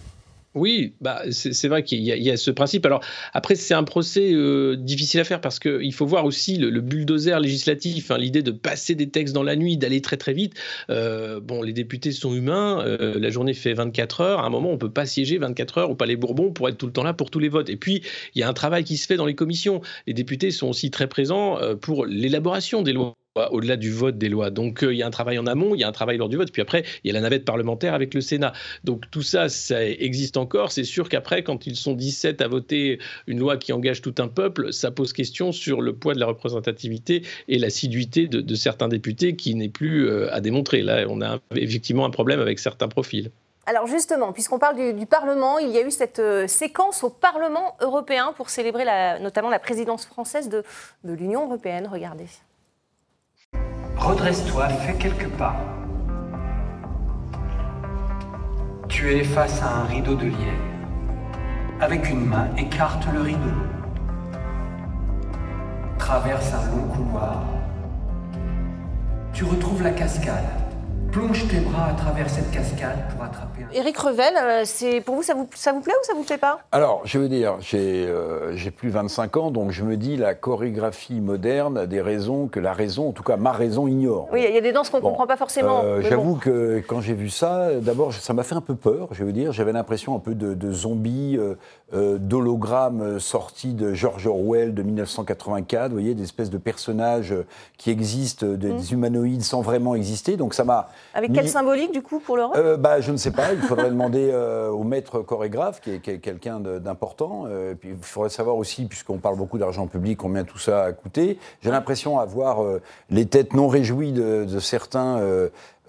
Oui, 0.55 0.95
bah, 0.99 1.21
c'est 1.29 1.67
vrai 1.67 1.83
qu'il 1.83 1.99
y, 1.99 2.31
a 2.31 2.37
ce 2.37 2.49
principe. 2.49 2.83
Alors 2.87 3.03
après, 3.33 3.53
c'est 3.53 3.75
un 3.75 3.83
procès 3.83 4.33
euh, 4.33 4.75
difficile 4.75 5.19
à 5.19 5.23
faire 5.23 5.41
parce 5.41 5.59
qu'il 5.59 5.93
faut 5.93 6.07
voir 6.07 6.25
aussi 6.25 6.57
le, 6.57 6.81
bulldozer 6.81 7.39
législatif, 7.39 8.09
hein, 8.09 8.17
l'idée 8.17 8.41
de 8.41 8.49
passer 8.49 8.95
des 8.95 9.09
textes 9.09 9.35
dans 9.35 9.43
la 9.43 9.55
nuit, 9.55 9.77
d'aller 9.77 10.01
très 10.01 10.17
très 10.17 10.33
vite. 10.33 10.55
Euh, 10.89 11.39
bon, 11.39 11.61
les 11.61 11.73
députés 11.73 12.11
sont 12.11 12.33
humains, 12.33 12.83
euh, 12.83 13.19
la 13.19 13.29
journée 13.29 13.53
fait 13.53 13.73
24 13.73 14.21
heures. 14.21 14.39
À 14.39 14.47
un 14.47 14.49
moment, 14.49 14.69
on 14.69 14.73
ne 14.73 14.77
peut 14.77 14.91
pas 14.91 15.05
siéger 15.05 15.37
24 15.37 15.77
heures 15.77 15.91
au 15.91 15.95
Palais 15.95 16.15
Bourbon 16.15 16.51
pour 16.51 16.67
être 16.67 16.77
tout 16.77 16.87
le 16.87 16.93
temps 16.93 17.03
là 17.03 17.13
pour 17.13 17.29
tous 17.29 17.39
les 17.39 17.49
votes. 17.49 17.69
Et 17.69 17.77
puis, 17.77 18.01
il 18.33 18.39
y 18.39 18.43
a 18.43 18.49
un 18.49 18.53
travail 18.53 18.83
qui 18.83 18.97
se 18.97 19.05
fait 19.05 19.17
dans 19.17 19.27
les 19.27 19.35
commissions. 19.35 19.81
Les 20.07 20.13
députés 20.15 20.49
sont 20.49 20.67
aussi 20.67 20.89
très 20.89 21.07
présents 21.07 21.59
pour 21.79 22.07
l'élaboration 22.07 22.81
des 22.81 22.93
lois 22.93 23.15
au-delà 23.51 23.77
du 23.77 23.91
vote 23.91 24.17
des 24.17 24.29
lois. 24.29 24.49
Donc 24.49 24.83
euh, 24.83 24.93
il 24.93 24.97
y 24.97 25.03
a 25.03 25.07
un 25.07 25.11
travail 25.11 25.37
en 25.39 25.47
amont, 25.47 25.75
il 25.75 25.81
y 25.81 25.83
a 25.83 25.87
un 25.87 25.91
travail 25.91 26.17
lors 26.17 26.29
du 26.29 26.37
vote, 26.37 26.51
puis 26.51 26.61
après 26.61 26.83
il 27.03 27.07
y 27.07 27.11
a 27.11 27.13
la 27.13 27.21
navette 27.21 27.45
parlementaire 27.45 27.93
avec 27.93 28.13
le 28.13 28.21
Sénat. 28.21 28.53
Donc 28.83 29.09
tout 29.11 29.21
ça, 29.21 29.49
ça 29.49 29.85
existe 29.85 30.37
encore. 30.37 30.71
C'est 30.71 30.83
sûr 30.83 31.09
qu'après, 31.09 31.43
quand 31.43 31.67
ils 31.67 31.75
sont 31.75 31.93
17 31.93 32.41
à 32.41 32.47
voter 32.47 32.99
une 33.27 33.39
loi 33.39 33.57
qui 33.57 33.73
engage 33.73 34.01
tout 34.01 34.15
un 34.19 34.27
peuple, 34.27 34.73
ça 34.73 34.91
pose 34.91 35.13
question 35.13 35.51
sur 35.51 35.81
le 35.81 35.93
poids 35.93 36.13
de 36.13 36.19
la 36.19 36.25
représentativité 36.25 37.23
et 37.47 37.57
l'assiduité 37.57 38.27
de, 38.27 38.55
certains 38.55 38.87
députés 38.87 39.35
qui 39.35 39.55
n'est 39.55 39.69
plus 39.69 40.07
euh, 40.07 40.33
à 40.33 40.41
démontrer. 40.41 40.81
Là, 40.81 41.05
on 41.07 41.21
a 41.21 41.39
effectivement 41.55 42.05
un 42.05 42.09
problème 42.09 42.39
avec 42.39 42.59
certains 42.59 42.87
profils. 42.87 43.31
Alors 43.69 43.85
justement, 43.85 44.33
puisqu'on 44.33 44.57
parle 44.57 44.95
du, 44.95 45.05
Parlement, 45.05 45.59
il 45.59 45.69
y 45.69 45.77
a 45.77 45.85
eu 45.85 45.91
cette 45.91 46.17
euh, 46.17 46.47
séquence 46.47 47.03
au 47.03 47.11
Parlement 47.11 47.75
européen 47.81 48.33
pour 48.35 48.49
célébrer 48.49 48.83
notamment 49.21 49.49
la 49.49 49.59
présidence 49.59 50.07
française 50.07 50.49
de 50.49 50.63
l'Union 51.03 51.45
européenne. 51.45 51.87
Regardez. 51.91 52.25
Redresse-toi, 53.99 54.69
fais 54.69 54.93
quelques 54.93 55.27
pas. 55.31 55.55
Tu 58.87 59.13
es 59.13 59.23
face 59.23 59.61
à 59.61 59.81
un 59.81 59.83
rideau 59.83 60.15
de 60.15 60.25
lierre. 60.25 60.63
Avec 61.81 62.09
une 62.09 62.25
main, 62.25 62.47
écarte 62.57 63.05
le 63.13 63.21
rideau. 63.21 63.59
Traverse 65.97 66.53
un 66.53 66.71
long 66.71 66.87
couloir. 66.87 67.43
Tu 69.33 69.43
retrouves 69.43 69.83
la 69.83 69.91
cascade. 69.91 70.68
Plonge 71.11 71.47
tes 71.47 71.59
bras 71.61 71.87
à 71.87 71.93
travers 71.93 72.29
cette 72.29 72.51
cascade 72.51 72.99
pour 73.11 73.23
attraper 73.23 73.63
un... 73.63 73.73
Éric 73.73 73.97
Revel, 73.97 74.33
euh, 74.37 74.61
c'est, 74.63 75.01
pour 75.01 75.15
vous 75.15 75.23
ça, 75.23 75.33
vous, 75.33 75.49
ça 75.55 75.73
vous 75.73 75.81
plaît 75.81 75.93
ou 75.99 76.05
ça 76.05 76.13
vous 76.13 76.21
plaît 76.21 76.37
pas? 76.37 76.59
Alors, 76.71 77.01
je 77.03 77.17
veux 77.17 77.27
dire, 77.27 77.55
j'ai, 77.61 78.05
euh, 78.05 78.55
j'ai 78.55 78.69
plus 78.69 78.89
25 78.89 79.37
ans, 79.37 79.49
donc 79.49 79.71
je 79.71 79.83
me 79.83 79.97
dis 79.97 80.17
la 80.17 80.35
chorégraphie 80.35 81.19
moderne 81.19 81.79
a 81.79 81.87
des 81.87 82.01
raisons 82.01 82.47
que 82.47 82.59
la 82.59 82.73
raison, 82.73 83.09
en 83.09 83.11
tout 83.11 83.23
cas 83.23 83.37
ma 83.37 83.51
raison, 83.51 83.87
ignore. 83.87 84.27
Oui, 84.31 84.45
il 84.47 84.53
y 84.53 84.57
a 84.57 84.61
des 84.61 84.71
danses 84.71 84.91
qu'on 84.91 84.97
ne 84.97 85.01
comprend 85.01 85.25
pas 85.25 85.37
forcément. 85.37 85.81
Euh, 85.83 86.01
j'avoue 86.07 86.35
que 86.35 86.83
quand 86.87 87.01
j'ai 87.01 87.15
vu 87.15 87.29
ça, 87.29 87.69
d'abord, 87.81 88.13
ça 88.13 88.33
m'a 88.33 88.43
fait 88.43 88.55
un 88.55 88.61
peu 88.61 88.75
peur, 88.75 89.07
je 89.11 89.23
veux 89.23 89.33
dire. 89.33 89.51
J'avais 89.51 89.73
l'impression 89.73 90.15
un 90.15 90.19
peu 90.19 90.35
de, 90.35 90.53
de 90.53 90.71
zombies, 90.71 91.39
d'hologrammes 91.91 93.19
sortis 93.19 93.73
de 93.73 93.95
George 93.95 94.27
Orwell 94.27 94.75
de 94.75 94.83
1984, 94.83 95.87
vous 95.87 95.93
voyez, 95.93 96.13
des 96.13 96.23
espèces 96.23 96.51
de 96.51 96.59
personnages 96.59 97.33
qui 97.79 97.89
existent, 97.89 98.45
des, 98.45 98.57
des 98.57 98.73
mm. 98.73 98.93
humanoïdes 98.93 99.41
sans 99.41 99.61
vraiment 99.61 99.95
exister. 99.95 100.37
Donc 100.37 100.53
ça 100.53 100.63
m'a 100.63 100.89
avec 101.13 101.33
quelle 101.33 101.49
symbolique 101.49 101.91
du 101.91 102.01
coup 102.01 102.19
pour 102.19 102.37
l'Europe 102.37 102.55
euh, 102.57 102.77
bah, 102.77 103.01
Je 103.01 103.11
ne 103.11 103.17
sais 103.17 103.31
pas, 103.31 103.53
il 103.53 103.61
faudrait 103.61 103.89
demander 103.89 104.29
euh, 104.31 104.69
au 104.69 104.83
maître 104.83 105.21
chorégraphe, 105.21 105.81
qui 105.81 105.91
est, 105.91 106.19
quelqu'un 106.19 106.59
d'important. 106.59 107.45
Euh, 107.47 107.75
puis 107.75 107.89
il 107.89 107.97
faudrait 108.01 108.29
savoir 108.29 108.57
aussi, 108.57 108.85
puisqu'on 108.85 109.17
parle 109.17 109.37
beaucoup 109.37 109.57
d'argent 109.57 109.87
public, 109.87 110.17
combien 110.17 110.43
tout 110.43 110.59
ça 110.59 110.83
a 110.83 110.91
coûté. 110.91 111.39
J'ai 111.61 111.71
l'impression 111.71 112.17
d'avoir 112.17 112.59
les 113.09 113.25
têtes 113.25 113.53
non 113.53 113.67
réjouies 113.67 114.11
de, 114.11 114.59
certains 114.59 115.21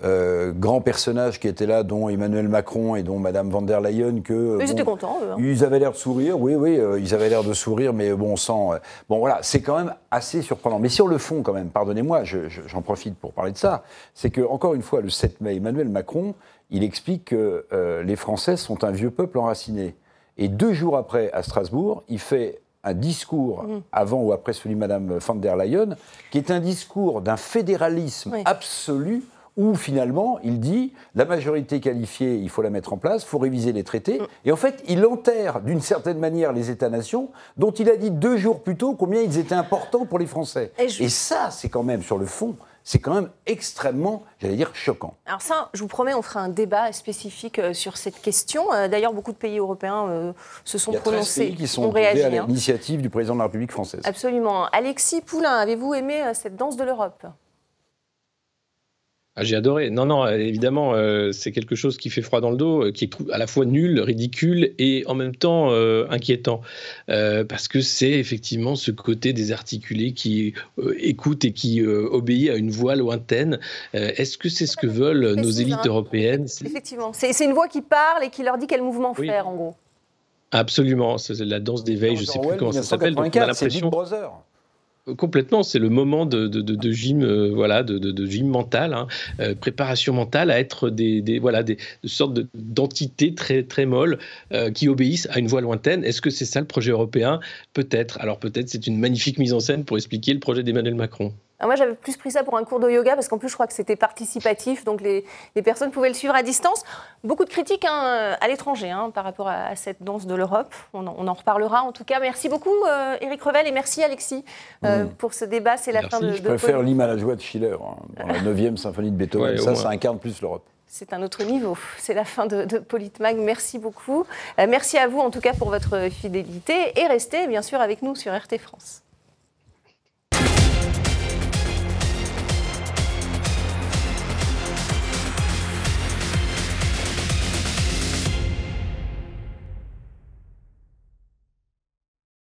euh, 0.03 0.53
grands 0.53 0.81
personnages 0.81 1.39
qui 1.41 1.47
étaient 1.49 1.67
là, 1.67 1.83
dont 1.83 2.09
Emmanuel 2.09 2.49
Macron 2.49 2.97
et 2.97 3.03
dont 3.03 3.19
Madame 3.19 3.51
van 3.51 3.63
der 3.63 3.81
Leyen, 3.81 4.21
que 4.23 4.59
Ils 4.61 4.67
bon, 4.67 4.73
étaient 4.73 4.85
contents, 4.85 5.19
eux. 5.23 5.33
hein. 5.33 5.37
ils 5.39 5.63
avaient 5.65 5.79
l'air 5.79 5.93
de 5.93 5.97
sourire, 5.97 6.41
oui, 6.41 6.55
oui, 6.55 6.79
euh, 6.79 6.99
ils 6.99 7.15
avaient 7.15 7.29
l'air 7.29 7.45
de 7.45 7.53
sourire, 7.53 7.93
mais 7.93 8.13
bon, 8.13 8.37
sans. 8.37 8.73
euh, 8.73 8.79
bon, 9.09 9.19
voilà, 9.19 9.39
c'est 9.43 9.61
quand 9.61 9.77
même 9.77 9.95
assez 10.11 10.43
surprenant. 10.43 10.79
Mais 10.79 10.89
sur 10.89 11.07
le 11.09 11.19
fond, 11.19 11.43
quand 11.43 11.53
même, 11.53 11.69
pardonnez-moi, 11.69 12.25
je- 12.25 12.49
je- 12.49 12.63
j'en 12.67 12.83
profite 12.83 13.17
pour 13.17 13.33
parler 13.33 13.53
de 13.53 13.59
ça, 13.59 13.85
c'est 14.15 14.31
que, 14.31 14.41
encore 14.41 14.75
une 14.75 14.83
fois, 14.83 15.01
le 15.03 15.11
7 15.11 15.41
mai, 15.41 15.57
Emmanuel 15.57 15.89
Macron, 15.89 16.35
il 16.71 16.83
explique 16.85 17.27
que 17.27 17.67
euh, 17.73 18.03
les 18.03 18.17
Français 18.17 18.57
sont 18.57 18.85
un 18.85 18.91
vieux 18.93 19.11
peuple 19.11 19.39
enraciné. 19.39 19.95
Et 20.39 20.49
deux 20.49 20.73
jours 20.73 20.97
après, 20.97 21.31
à 21.33 21.43
Strasbourg, 21.43 22.05
il 22.09 22.19
fait 22.19 22.61
un 22.83 22.95
discours, 22.95 23.67
avant 23.93 24.23
ou 24.23 24.33
après 24.33 24.55
celui 24.55 24.75
de 24.75 24.81
Madame 24.81 25.19
van 25.19 25.35
der 25.35 25.55
Leyen, 25.57 25.97
qui 26.31 26.39
est 26.39 26.51
un 26.51 26.61
discours 26.61 27.21
d'un 27.21 27.37
fédéralisme 27.37 28.31
Oui. 28.33 28.43
absolu 28.47 29.23
où 29.57 29.75
finalement 29.75 30.39
il 30.43 30.61
dit 30.61 30.93
la 31.15 31.25
majorité 31.25 31.81
qualifiée, 31.81 32.37
il 32.37 32.49
faut 32.49 32.63
la 32.63 32.71
mettre 32.71 32.93
en 32.93 32.97
place, 32.97 33.23
il 33.23 33.27
faut 33.27 33.39
réviser 33.39 33.73
les 33.73 33.85
traités. 33.85 34.21
Et 34.45 34.53
en 34.53 34.57
fait, 34.57 34.83
il 34.89 35.05
enterre 35.07 35.61
d'une 35.61 35.81
certaine 35.81 36.19
manière 36.19 36.53
les 36.53 36.71
États-nations 36.71 37.31
dont 37.57 37.71
il 37.71 37.89
a 37.91 37.97
dit 37.97 38.11
deux 38.11 38.37
jours 38.37 38.63
plus 38.63 38.77
tôt 38.77 38.95
combien 38.95 39.23
ils 39.23 39.39
étaient 39.39 39.55
importants 39.55 40.07
pour 40.07 40.19
les 40.19 40.27
Français. 40.27 40.73
Et 40.79 41.09
ça, 41.09 41.51
c'est 41.51 41.69
quand 41.69 41.83
même, 41.83 42.03
sur 42.03 42.19
le 42.19 42.27
fond, 42.27 42.57
c'est 42.83 42.99
quand 42.99 43.15
même 43.15 43.31
extrêmement, 43.47 44.25
j'allais 44.41 44.57
dire, 44.57 44.75
choquant. 44.75 45.15
Alors 45.27 45.43
ça, 45.43 45.69
je 45.75 45.81
vous 45.81 45.89
promets, 45.89 46.15
on 46.15 46.23
fera 46.23 46.41
un 46.41 46.49
débat 46.49 46.93
spécifique 46.93 47.59
euh, 47.59 47.75
sur 47.75 47.97
cette 47.97 48.21
question. 48.21 48.73
Euh, 48.73 48.89
D'ailleurs, 48.89 49.13
beaucoup 49.13 49.33
de 49.33 49.37
pays 49.37 49.59
européens 49.59 50.09
euh, 50.09 50.33
se 50.65 50.79
sont 50.79 50.93
Il 50.93 50.95
y 50.95 50.97
a 50.97 51.01
13 51.01 51.13
prononcés, 51.13 51.47
pays 51.47 51.57
qui 51.57 51.69
sont 51.69 51.91
réagi. 51.91 52.23
à 52.23 52.27
hein. 52.27 52.47
l'initiative 52.47 53.03
du 53.03 53.11
président 53.11 53.35
de 53.35 53.39
la 53.41 53.45
République 53.45 53.73
française. 53.73 54.01
Absolument. 54.05 54.67
Alexis 54.73 55.21
Poulain, 55.21 55.57
avez-vous 55.57 55.95
aimé 55.95 56.23
cette 56.35 56.57
danse 56.57 56.77
de 56.77 56.85
l'Europe? 56.85 57.27
Ah, 59.40 59.44
J'ai 59.44 59.57
adoré. 59.57 59.88
Non, 59.88 60.05
non, 60.05 60.22
euh, 60.26 60.37
évidemment, 60.37 60.92
euh, 60.92 61.33
c'est 61.33 61.50
quelque 61.50 61.74
chose 61.74 61.96
qui 61.96 62.11
fait 62.11 62.20
froid 62.20 62.42
dans 62.42 62.50
le 62.50 62.59
dos, 62.59 62.85
euh, 62.85 62.92
qui 62.92 63.05
est 63.05 63.11
à 63.33 63.38
la 63.38 63.46
fois 63.46 63.64
nul, 63.64 63.98
ridicule 63.98 64.74
et 64.79 65.03
en 65.07 65.14
même 65.14 65.35
temps 65.35 65.70
euh, 65.72 66.05
inquiétant. 66.11 66.61
Euh, 67.09 67.42
parce 67.42 67.66
que 67.66 67.81
c'est 67.81 68.11
effectivement 68.11 68.76
ce 68.76 68.90
côté 68.90 69.33
désarticulé 69.33 70.12
qui 70.12 70.53
euh, 70.79 70.94
écoute 70.98 71.46
et 71.46 71.53
qui 71.53 71.81
euh, 71.81 72.07
obéit 72.12 72.50
à 72.50 72.57
une 72.57 72.70
voix 72.70 72.96
lointaine. 72.96 73.59
Euh, 73.94 74.12
Est-ce 74.18 74.37
que 74.37 74.50
c'est 74.50 74.66
ce 74.66 74.76
que 74.76 74.87
veulent 74.87 75.37
nos 75.37 75.50
élites 75.50 75.72
hein. 75.72 75.83
européennes 75.87 76.46
Effectivement. 76.62 77.12
C'est 77.14 77.42
une 77.42 77.53
voix 77.55 77.68
qui 77.68 77.81
parle 77.81 78.22
et 78.24 78.29
qui 78.29 78.42
leur 78.42 78.59
dit 78.59 78.66
quel 78.66 78.83
mouvement 78.83 79.14
Oui. 79.16 79.29
faire, 79.29 79.48
en 79.48 79.55
gros. 79.55 79.74
Absolument, 80.50 81.16
c'est 81.16 81.38
la 81.44 81.61
danse 81.61 81.83
d'éveil, 81.83 82.16
je 82.16 82.22
ne 82.22 82.26
sais 82.26 82.38
plus 82.40 82.59
comment 82.59 82.72
ça 82.72 82.83
s'appelle. 82.83 83.14
donc 83.14 83.24
on 83.24 83.40
a 83.40 83.46
1984, 83.46 83.57
c'est 83.57 83.66
Big 83.68 83.85
l'impression 83.85 83.88
Brother. 83.88 84.33
Complètement, 85.16 85.62
c'est 85.62 85.79
le 85.79 85.88
moment 85.88 86.27
de, 86.27 86.46
de, 86.46 86.61
de, 86.61 86.92
gym, 86.92 87.23
euh, 87.23 87.51
voilà, 87.55 87.83
de, 87.83 87.99
de, 87.99 88.27
gym 88.27 88.49
mental, 88.49 88.92
hein, 88.94 89.07
euh, 89.40 89.55
préparation 89.55 90.12
mentale 90.12 90.51
à 90.51 90.59
être 90.59 90.90
des, 90.90 91.20
des 91.23 91.38
voilà, 91.38 91.62
des, 91.62 91.77
de 92.03 92.09
sortes 92.09 92.35
de- 92.35 92.49
d'entités 92.55 93.35
très 93.35 93.62
très 93.62 93.87
molles 93.87 94.18
euh, 94.53 94.70
qui 94.70 94.88
obéissent 94.88 95.29
à 95.31 95.38
une 95.38 95.46
voix 95.46 95.61
lointaine. 95.61 96.05
Est-ce 96.05 96.20
que 96.20 96.31
c'est 96.31 96.44
ça 96.44 96.61
le 96.61 96.66
projet 96.66 96.90
européen? 96.92 97.40
Peut-être. 97.73 98.18
Alors 98.20 98.38
peut-être 98.38 98.68
c'est 98.68 98.87
une 98.87 98.99
magnifique 98.99 99.38
mise 99.38 99.53
en 99.53 99.61
scène 99.61 99.85
pour 99.85 99.96
expliquer 99.96 100.33
le 100.35 100.40
projet 100.40 100.62
d'Emmanuel 100.62 100.94
Macron. 100.94 101.33
Alors 101.61 101.68
moi, 101.68 101.77
j'avais 101.77 101.94
plus 101.94 102.16
pris 102.16 102.31
ça 102.31 102.42
pour 102.42 102.57
un 102.57 102.64
cours 102.64 102.81
de 102.81 102.90
yoga 102.90 103.14
parce 103.14 103.29
qu'en 103.29 103.38
plus, 103.38 103.49
je 103.51 103.55
crois 103.55 103.66
que 103.66 103.73
c'était 103.75 103.94
participatif, 103.96 104.85
donc 104.85 105.01
les, 105.03 105.25
les 105.55 105.62
personnes 105.62 105.90
pouvaient 105.90 106.09
le 106.09 106.14
suivre 106.14 106.35
à 106.35 106.42
distance. 106.42 106.83
Beaucoup 107.23 107.44
de 107.44 107.51
critiques 107.51 107.85
hein, 107.88 108.37
à 108.40 108.49
l'étranger 108.49 108.90
hein, 108.90 109.11
par 109.14 109.25
rapport 109.25 109.46
à, 109.49 109.66
à 109.66 109.77
cette 109.77 110.03
danse 110.03 110.27
de 110.27 110.35
l'Europe. 110.35 110.75
On, 110.94 111.07
en- 111.07 111.14
on 111.18 111.29
en 111.29 111.35
reparlera 111.35 111.83
en 111.83 111.92
tout 111.92 112.05
cas. 112.05 112.18
Merci 112.18 112.49
beaucoup, 112.49 112.75
euh, 112.88 113.16
Éric 113.20 113.42
Revel, 113.42 113.66
et 113.66 113.73
merci, 113.73 114.03
Alexis, 114.03 114.44
euh, 114.85 115.05
pour 115.18 115.35
ce 115.35 115.44
débat. 115.44 115.77
C'est 115.77 115.92
la 115.92 116.01
Merci. 116.01 116.16
fin 116.16 116.20
de, 116.27 116.33
Je 116.33 116.42
de 116.42 116.49
préfère 116.49 116.81
l'hymne 116.83 117.01
à 117.03 117.07
la 117.07 117.18
joie 117.18 117.37
de 117.37 117.40
Schiller, 117.42 117.75
hein, 117.81 117.96
dans 118.18 118.27
la 118.27 118.40
9e 118.40 118.77
symphonie 118.79 119.11
de 119.11 119.16
Beethoven. 119.16 119.51
Ouais, 119.53 119.59
ça, 119.59 119.75
ça 119.75 119.90
incarne 119.90 120.18
plus 120.18 120.40
l'Europe. 120.40 120.64
C'est 120.87 121.12
un 121.12 121.23
autre 121.23 121.44
niveau. 121.44 121.77
C'est 121.99 122.14
la 122.14 122.25
fin 122.25 122.46
de, 122.46 122.64
de 122.64 122.79
Politmag. 122.79 123.37
Merci 123.37 123.79
beaucoup. 123.79 124.25
Euh, 124.59 124.66
merci 124.68 124.99
à 124.99 125.07
vous, 125.09 125.20
en 125.20 125.31
tout 125.31 125.40
cas, 125.40 125.53
pour 125.53 125.68
votre 125.68 126.09
fidélité. 126.11 126.99
Et 126.99 127.07
restez, 127.07 127.46
bien 127.46 127.62
sûr, 127.62 127.81
avec 127.81 128.03
nous 128.03 128.16
sur 128.16 128.33
RT 128.35 128.59
France. 128.59 129.03